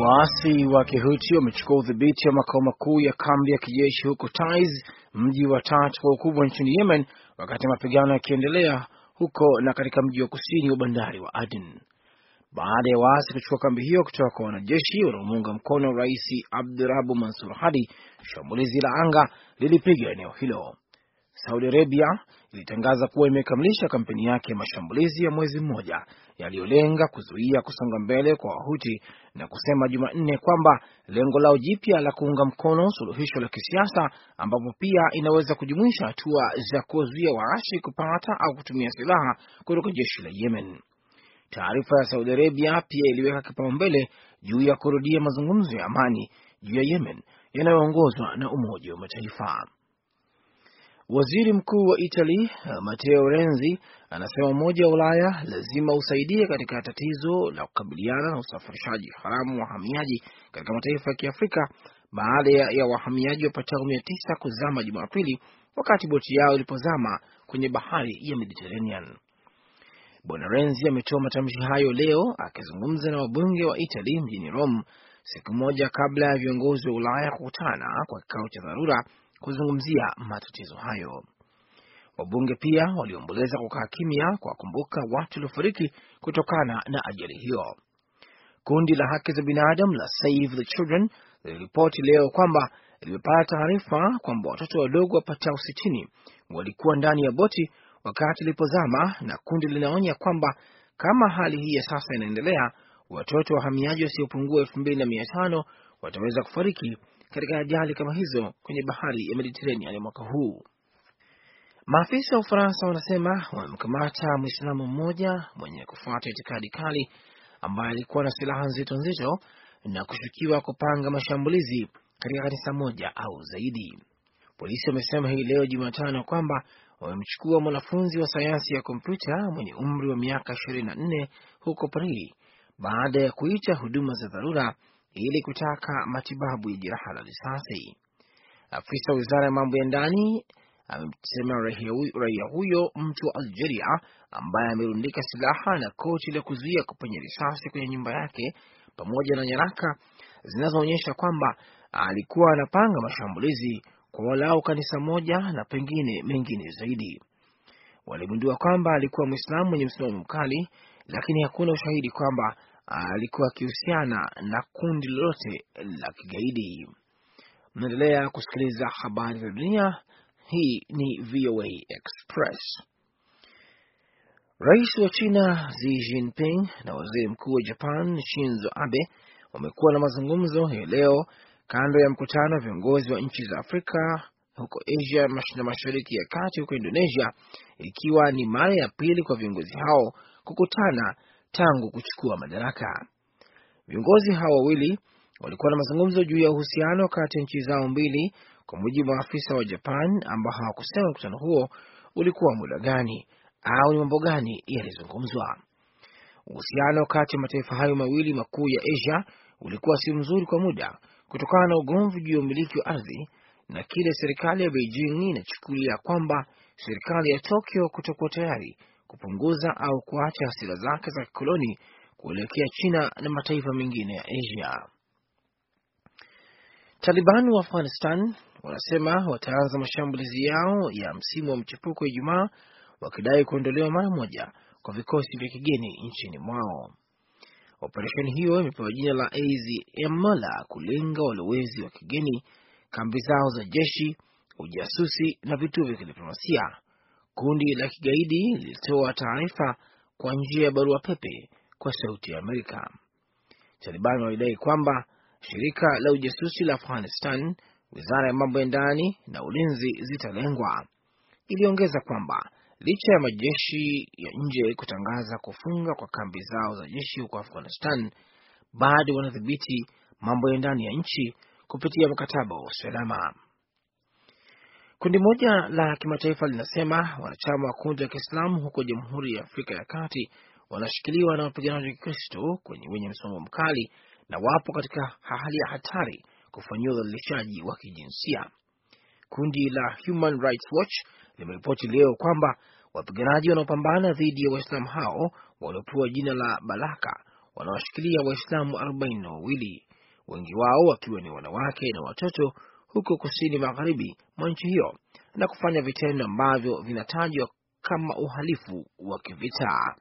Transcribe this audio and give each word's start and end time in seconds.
Waasi 0.00 0.66
wa 0.66 0.84
Kihuti 0.84 1.34
wamechukua 1.36 1.76
udhibiti 1.76 2.28
wa 2.28 2.34
makao 2.34 2.60
makuu 2.60 3.00
ya 3.00 3.12
kambi 3.12 3.52
ya 3.52 3.58
kijeshi 3.58 4.08
huko 4.08 4.28
Taiz, 4.28 4.68
mji 5.14 5.46
wa 5.46 5.60
tatu 5.62 6.00
kwa 6.00 6.12
ukubwa 6.14 6.46
nchini 6.46 6.74
Yemen, 6.78 7.04
wakati 7.38 7.66
mapigano 7.68 8.12
yakiendelea 8.12 8.86
huko 9.14 9.60
na 9.60 9.72
katika 9.72 10.02
mji 10.02 10.22
wa 10.22 10.28
kusini 10.28 10.70
wa 10.70 10.76
bandari 10.76 11.20
wa 11.20 11.34
Aden. 11.34 11.80
Baada 12.52 12.90
ya 12.90 12.98
waasi 12.98 13.32
kuchukua 13.34 13.58
kambi 13.58 13.82
hiyo 13.82 14.04
kutoka 14.04 14.30
kwa 14.30 14.46
wanajeshi 14.46 15.04
wanaomuunga 15.04 15.52
mkono 15.52 15.92
Rais 15.92 16.44
Abdurabu 16.50 17.14
Mansur 17.14 17.54
Hadi, 17.54 17.90
shambulizi 18.22 18.80
la 18.80 18.90
anga 19.04 19.28
lilipiga 19.58 20.10
eneo 20.10 20.30
hilo. 20.30 20.76
Saudi 21.44 21.66
Arabia 21.66 22.06
ilitangaza 22.52 23.06
kuwa 23.06 23.28
imekamilisha 23.28 23.88
kampeni 23.88 24.24
yake 24.24 24.52
ya 24.52 24.58
mashambulizi 24.58 25.24
ya 25.24 25.30
mwezi 25.30 25.60
mmoja 25.60 26.00
yaliyolenga 26.38 27.08
kuzuia 27.08 27.62
kusonga 27.62 27.98
mbele 27.98 28.36
kwa 28.36 28.50
Wahuti 28.56 29.02
na 29.34 29.48
kusema 29.48 29.88
Jumanne 29.88 30.38
kwamba 30.38 30.80
lengo 31.08 31.38
lao 31.38 31.58
jipya 31.58 32.00
la 32.00 32.12
kuunga 32.12 32.44
mkono 32.44 32.90
suluhisho 32.90 33.40
la 33.40 33.48
kisiasa 33.48 34.10
ambapo 34.38 34.72
pia 34.78 35.02
inaweza 35.12 35.54
kujumuisha 35.54 36.06
hatua 36.06 36.42
za 36.72 36.82
kuwazuia 36.82 37.32
waasi 37.32 37.78
kupata 37.80 38.32
au 38.40 38.54
kutumia 38.54 38.90
silaha 38.90 39.36
kutoka 39.64 39.90
jeshi 39.90 40.22
la 40.22 40.30
Yemen. 40.32 40.78
Taarifa 41.50 41.96
ya 41.98 42.04
Saudi 42.04 42.32
Arabia 42.32 42.82
pia 42.88 43.10
iliweka 43.12 43.42
kipaumbele 43.42 44.08
juu 44.42 44.60
ya 44.60 44.76
kurudia 44.76 45.20
mazungumzo 45.20 45.76
ya 45.76 45.84
amani 45.84 46.30
juu 46.62 46.76
ya 46.76 46.82
Yemen 46.84 47.22
yanayoongozwa 47.52 48.36
na 48.36 48.50
Umoja 48.50 48.94
wa 48.94 49.00
Mataifa. 49.00 49.77
Waziri 51.10 51.52
Mkuu 51.52 51.86
wa 51.86 51.98
Italy 52.00 52.50
Matteo 52.80 53.28
Renzi 53.28 53.78
anasema 54.10 54.48
Umoja 54.48 54.86
wa 54.86 54.92
Ulaya 54.92 55.42
lazima 55.44 55.94
usaidie 55.94 56.46
katika 56.46 56.82
tatizo 56.82 57.50
la 57.50 57.66
kukabiliana 57.66 58.30
na 58.30 58.38
usafirishaji 58.38 59.10
haramu 59.22 59.54
wa 59.58 59.60
wahamiaji 59.66 60.22
katika 60.52 60.72
mataifa 60.74 61.10
ya 61.10 61.16
Kiafrika 61.16 61.68
baada 62.12 62.50
ya 62.50 62.86
wahamiaji 62.86 63.44
wapatao 63.46 63.84
mia 63.84 64.00
tisa 64.04 64.34
kuzama 64.38 64.82
Jumapili 64.82 65.40
wakati 65.76 66.06
boti 66.06 66.34
yao 66.34 66.54
ilipozama 66.54 67.20
kwenye 67.46 67.68
bahari 67.68 68.18
ya 68.22 68.36
Mediterranean. 68.36 69.16
Bwana 70.24 70.48
Renzi 70.48 70.88
ametoa 70.88 71.20
matamshi 71.20 71.60
hayo 71.60 71.92
leo 71.92 72.34
akizungumza 72.38 73.10
na 73.10 73.18
wabunge 73.22 73.64
wa 73.64 73.78
Italy 73.78 74.20
mjini 74.20 74.50
Rome, 74.50 74.82
siku 75.22 75.54
moja 75.54 75.88
kabla 75.88 76.26
ya 76.26 76.34
viongozi 76.38 76.88
wa 76.88 76.94
Ulaya 76.94 77.30
kukutana 77.30 77.86
kwa 78.06 78.20
kikao 78.20 78.48
cha 78.48 78.60
dharura 78.60 79.04
kuzungumzia 79.40 80.06
matatizo 80.16 80.76
hayo. 80.76 81.24
Wabunge 82.18 82.54
pia 82.54 82.84
waliomboleza 82.96 83.58
kukaa 83.58 83.86
kimya 83.90 84.36
kuwakumbuka 84.40 85.00
watu 85.10 85.38
waliofariki 85.38 85.92
kutokana 86.20 86.82
na 86.88 87.00
ajali 87.04 87.34
hiyo. 87.38 87.64
Kundi 88.64 88.94
la 88.94 89.06
haki 89.12 89.32
za 89.32 89.42
binadamu 89.42 89.92
la 89.92 90.06
Save 90.08 90.56
the 90.56 90.64
Children 90.64 91.08
liliripoti 91.44 92.02
leo 92.02 92.30
kwamba 92.30 92.70
limepata 93.00 93.44
taarifa 93.56 94.18
kwamba 94.22 94.50
watoto 94.50 94.80
wadogo 94.80 95.16
wapatao 95.16 95.56
sitini 95.56 96.08
walikuwa 96.50 96.96
ndani 96.96 97.22
ya 97.22 97.30
boti 97.32 97.70
wakati 98.04 98.44
ilipozama, 98.44 99.14
na 99.20 99.38
kundi 99.44 99.66
linaonya 99.66 100.14
kwamba 100.14 100.56
kama 100.96 101.28
hali 101.30 101.56
hii 101.60 101.72
ya 101.74 101.82
sasa 101.82 102.14
inaendelea, 102.14 102.70
watoto 103.10 103.54
wahamiaji 103.54 104.04
wasiopungua 104.04 104.60
elfu 104.60 104.78
mbili 104.80 104.96
na 104.96 105.06
mia 105.06 105.24
tano 105.26 105.64
wataweza 106.02 106.42
kufariki 106.42 106.96
katika 107.30 107.58
ajali 107.58 107.94
kama 107.94 108.14
hizo 108.14 108.52
kwenye 108.62 108.82
bahari 108.82 109.26
ya 109.26 109.36
Mediterranean 109.36 109.98
mwaka 109.98 110.24
huu. 110.24 110.62
Maafisa 111.86 112.36
wa 112.36 112.40
Ufaransa 112.40 112.86
wanasema 112.86 113.46
wamemkamata 113.52 114.38
Mwislamu 114.38 114.86
mmoja 114.86 115.44
mwenye 115.56 115.84
kufuata 115.84 116.30
itikadi 116.30 116.68
kali 116.68 117.08
ambaye 117.60 117.90
alikuwa 117.90 118.24
na 118.24 118.30
silaha 118.30 118.64
nzito 118.64 118.94
nzito 118.94 119.38
na 119.84 120.04
kushukiwa 120.04 120.60
kupanga 120.60 121.10
mashambulizi 121.10 121.88
katika 122.18 122.42
kanisa 122.42 122.72
moja 122.72 123.16
au 123.16 123.42
zaidi. 123.42 123.98
Polisi 124.58 124.88
wamesema 124.90 125.30
hii 125.30 125.44
leo 125.44 125.66
Jumatano 125.66 126.24
kwamba 126.24 126.64
wamemchukua 127.00 127.60
mwanafunzi 127.60 128.18
wa 128.18 128.26
sayansi 128.26 128.74
ya 128.74 128.82
kompyuta 128.82 129.50
mwenye 129.54 129.74
umri 129.74 130.08
wa 130.10 130.16
miaka 130.16 130.52
ishirini 130.52 130.86
na 130.88 130.94
nne 130.94 131.28
huko 131.60 131.88
Paris 131.88 132.32
baada 132.78 133.20
ya 133.22 133.32
kuita 133.32 133.74
huduma 133.74 134.12
za 134.14 134.28
dharura 134.28 134.74
ili 135.18 135.42
kutaka 135.42 136.06
matibabu 136.06 136.70
ya 136.70 136.76
jeraha 136.76 137.12
la 137.14 137.22
risasi. 137.22 137.96
Afisa 138.70 139.12
wa 139.12 139.18
wizara 139.18 139.44
ya 139.44 139.50
mambo 139.50 139.76
ya 139.76 139.84
ndani 139.84 140.44
amesema 140.88 141.54
raia 142.20 142.44
huyo 142.52 142.90
mtu 142.96 143.26
wa 143.26 143.34
Algeria 143.34 143.86
ambaye 144.30 144.72
amerundika 144.72 145.20
silaha 145.22 145.78
na 145.78 145.90
koti 145.96 146.30
la 146.30 146.42
kuzuia 146.42 146.82
kupenya 146.86 147.20
risasi 147.20 147.70
kwenye 147.70 147.88
nyumba 147.88 148.12
yake 148.12 148.54
pamoja 148.96 149.36
na 149.36 149.46
nyaraka 149.46 149.96
zinazoonyesha 150.44 151.14
kwamba 151.14 151.56
alikuwa 151.92 152.52
anapanga 152.52 153.00
mashambulizi 153.02 153.82
kwa 154.12 154.26
walau 154.26 154.62
kanisa 154.62 155.00
moja 155.00 155.38
na 155.38 155.64
pengine 155.64 156.22
mengine 156.22 156.70
zaidi. 156.70 157.20
Waligundua 158.06 158.56
kwamba 158.56 158.94
alikuwa 158.94 159.26
Mwislamu 159.26 159.70
mwenye 159.70 159.84
msimamo 159.86 160.18
mkali, 160.18 160.68
lakini 161.06 161.42
hakuna 161.42 161.72
ushahidi 161.72 162.10
kwamba 162.10 162.56
alikuwa 162.88 163.48
akihusiana 163.48 164.30
na 164.42 164.62
kundi 164.72 165.08
lolote 165.08 165.64
la 165.74 166.12
kigaidi. 166.12 166.86
Mnaendelea 167.74 168.28
kusikiliza 168.30 168.88
habari 168.88 169.40
za 169.40 169.46
dunia. 169.50 169.96
Hii 170.46 170.82
ni 170.88 171.18
VOA 171.22 171.66
Express. 171.88 172.82
Rais 174.60 174.98
wa 174.98 175.08
China 175.10 175.68
Xi 175.80 175.98
Jinping 175.98 176.68
na 176.84 176.94
waziri 176.94 177.28
mkuu 177.28 177.52
wa 177.52 177.62
Japan 177.62 178.20
Shinzo 178.24 178.70
Abe 178.74 179.08
wamekuwa 179.52 179.92
na 179.92 179.98
mazungumzo 179.98 180.66
hii 180.66 180.86
leo 180.86 181.26
kando 181.66 182.00
ya 182.00 182.10
mkutano 182.10 182.54
wa 182.54 182.60
viongozi 182.60 183.12
wa 183.12 183.20
nchi 183.20 183.44
za 183.44 183.58
Afrika 183.58 184.22
huko 184.56 184.80
Asia 184.98 185.28
na 185.56 185.64
Mashariki 185.64 186.16
ya 186.16 186.24
Kati 186.28 186.60
huko 186.60 186.74
Indonesia, 186.74 187.32
ikiwa 187.78 188.32
ni 188.32 188.46
mara 188.46 188.74
ya 188.74 188.88
pili 188.96 189.22
kwa 189.22 189.36
viongozi 189.36 189.78
hao 189.78 190.12
kukutana 190.44 191.14
tangu 191.52 191.90
kuchukua 191.90 192.36
madaraka. 192.36 193.06
Viongozi 193.88 194.32
hao 194.32 194.50
wawili 194.56 194.98
walikuwa 195.40 195.70
na 195.70 195.76
mazungumzo 195.76 196.24
juu 196.24 196.38
ya 196.38 196.50
uhusiano 196.50 197.08
kati 197.08 197.38
ya 197.38 197.44
nchi 197.44 197.60
zao 197.60 197.88
mbili, 197.88 198.34
kwa 198.66 198.78
mujibu 198.80 199.10
wa 199.10 199.16
maafisa 199.16 199.54
wa 199.54 199.64
Japan 199.64 200.22
ambao 200.26 200.52
hawakusema 200.52 201.10
mkutano 201.10 201.38
huo 201.38 201.68
ulikuwa 202.16 202.54
muda 202.54 202.78
gani 202.78 203.26
au 203.62 203.92
ni 203.92 203.98
mambo 203.98 204.18
gani 204.18 204.62
yalizungumzwa. 204.66 205.56
Uhusiano 206.46 207.06
kati 207.06 207.36
ya 207.36 207.42
mataifa 207.42 207.74
hayo 207.76 207.94
mawili 207.94 208.34
makuu 208.34 208.68
ya 208.68 208.82
Asia 208.94 209.24
ulikuwa 209.60 209.96
si 209.96 210.12
mzuri 210.12 210.46
kwa 210.46 210.58
muda 210.60 210.98
kutokana 211.28 211.66
na 211.66 211.76
ugomvi 211.76 212.20
juu 212.22 212.32
ya 212.34 212.40
umiliki 212.40 212.78
wa 212.78 212.86
ardhi 212.86 213.28
na 213.68 213.82
kile 213.82 214.12
serikali 214.12 214.64
ya 214.64 214.70
Beijing 214.70 215.22
inachukulia 215.30 215.96
kwamba 216.02 216.46
serikali 216.76 217.30
ya 217.30 217.38
Tokyo 217.38 217.88
kutokuwa 217.88 218.30
tayari 218.30 218.76
kupunguza 219.08 219.76
au 219.76 220.00
kuacha 220.00 220.46
hasira 220.46 220.74
zake 220.74 221.10
za 221.10 221.24
kikoloni 221.24 221.78
kuelekea 222.16 222.66
China 222.72 223.10
na 223.22 223.30
mataifa 223.30 223.72
mengine 223.72 224.14
ya 224.14 224.24
Asia. 224.24 224.88
Taliban 227.00 227.48
wa 227.50 227.60
Afghanistan 227.60 228.34
wanasema 228.62 229.26
wataanza 229.30 229.78
mashambulizi 229.78 230.44
yao 230.44 230.90
ya 230.92 231.14
msimu 231.14 231.50
wa 231.50 231.56
mchepuko 231.56 232.06
Ijumaa, 232.06 232.48
wakidai 233.00 233.44
kuondolewa 233.44 233.90
mara 233.90 234.10
moja 234.10 234.52
kwa 234.82 234.94
vikosi 234.94 235.38
vya 235.38 235.48
kigeni 235.48 235.88
nchini 236.06 236.38
mwao. 236.38 236.90
Operesheni 237.80 238.32
hiyo 238.32 238.60
imepewa 238.60 238.92
jina 238.92 239.12
la 239.14 239.24
AZM 239.32 240.22
la 240.40 240.64
kulenga 240.68 241.22
walowezi 241.22 241.82
wa 241.82 241.90
kigeni, 241.90 242.42
kambi 242.90 243.18
zao 243.20 243.48
za 243.50 243.64
jeshi, 243.64 244.16
ujasusi 244.58 245.38
na 245.42 245.56
vituo 245.56 245.84
vya 245.84 245.96
kidiplomasia. 245.96 246.62
Kundi 247.38 247.74
la 247.74 247.88
kigaidi 247.88 248.54
lilitoa 248.56 249.12
taarifa 249.12 249.76
kwa 250.16 250.34
njia 250.34 250.64
ya 250.64 250.70
barua 250.70 250.98
pepe 250.98 251.50
kwa 251.78 251.92
Sauti 251.92 252.32
ya 252.32 252.38
Amerika. 252.38 252.90
Taliban 253.80 254.22
walidai 254.22 254.56
kwamba 254.56 255.04
shirika 255.40 255.86
la 256.00 256.12
ujasusi 256.12 256.64
la 256.64 256.74
Afghanistan, 256.74 257.54
wizara 257.92 258.26
ya 258.28 258.32
mambo 258.34 258.60
ya 258.60 258.66
ndani 258.66 259.16
na 259.26 259.42
ulinzi 259.42 259.92
zitalengwa. 260.00 260.86
Iliongeza 261.48 262.00
kwamba 262.00 262.50
licha 262.80 263.12
ya 263.12 263.18
majeshi 263.20 264.08
ya 264.16 264.30
nje 264.34 264.74
kutangaza 264.74 265.38
kufunga 265.38 265.94
kwa 265.94 266.08
kambi 266.08 266.40
zao 266.40 266.74
za 266.76 266.88
jeshi 266.88 267.20
huko 267.20 267.38
Afghanistan, 267.38 268.10
bado 268.72 269.14
wanadhibiti 269.14 269.86
mambo 270.20 270.50
ya 270.50 270.58
ndani 270.58 270.84
ya 270.84 270.92
nchi 270.92 271.34
kupitia 271.68 272.08
mkataba 272.08 272.56
wa 272.56 272.62
usalama. 272.66 273.34
Kundi 274.98 275.18
moja 275.18 275.50
la 275.68 275.96
kimataifa 275.96 276.46
linasema 276.46 276.96
wanachama 277.22 277.66
wa 277.66 277.72
kundi 277.72 278.02
la 278.02 278.08
Kiislamu 278.08 278.60
huko 278.60 278.84
Jamhuri 278.84 279.32
ya 279.34 279.42
Afrika 279.42 279.74
ya 279.74 279.84
Kati 279.84 280.30
wanashikiliwa 280.70 281.36
na 281.36 281.42
wapiganaji 281.44 281.86
wa 281.86 281.92
Kikristo 281.92 282.58
wenye 282.90 283.08
msimamo 283.08 283.40
mkali 283.40 283.90
na 284.28 284.38
wapo 284.38 284.72
katika 284.72 285.12
hali 285.20 285.56
ya 285.58 285.66
hatari 285.70 286.24
kufanyiwa 286.50 286.94
udhalilishaji 286.94 287.62
wa 287.62 287.76
kijinsia. 287.76 288.50
Kundi 289.28 289.70
la 289.70 289.96
Human 290.06 290.40
Rights 290.40 290.72
Watch 290.72 290.94
limeripoti 291.38 291.86
leo 291.88 292.14
kwamba 292.14 292.56
wapiganaji 292.94 293.48
wanaopambana 293.50 294.12
dhidi 294.12 294.42
ya 294.44 294.50
Waislamu 294.50 294.86
hao 294.88 295.30
waliopewa 295.60 296.08
jina 296.08 296.34
la 296.34 296.58
Balaka 296.66 297.20
wanawashikilia 297.56 298.20
Waislamu 298.26 298.78
arobaini 298.78 299.20
na 299.22 299.30
wawili. 299.30 299.84
wengi 300.28 300.54
wao 300.54 300.80
wakiwa 300.88 301.20
ni 301.20 301.30
wanawake 301.30 301.86
na 301.94 302.00
watoto, 302.00 302.52
huko 302.88 303.16
kusini 303.16 303.58
magharibi 303.58 304.16
mwa 304.36 304.50
nchi 304.50 304.66
hiyo 304.68 304.98
na 305.34 305.48
kufanya 305.48 305.82
vitendo 305.82 306.24
ambavyo 306.24 306.82
vinatajwa 306.82 307.48
kama 307.82 308.16
uhalifu 308.16 308.86
wa 308.98 309.18
kivita. 309.18 309.96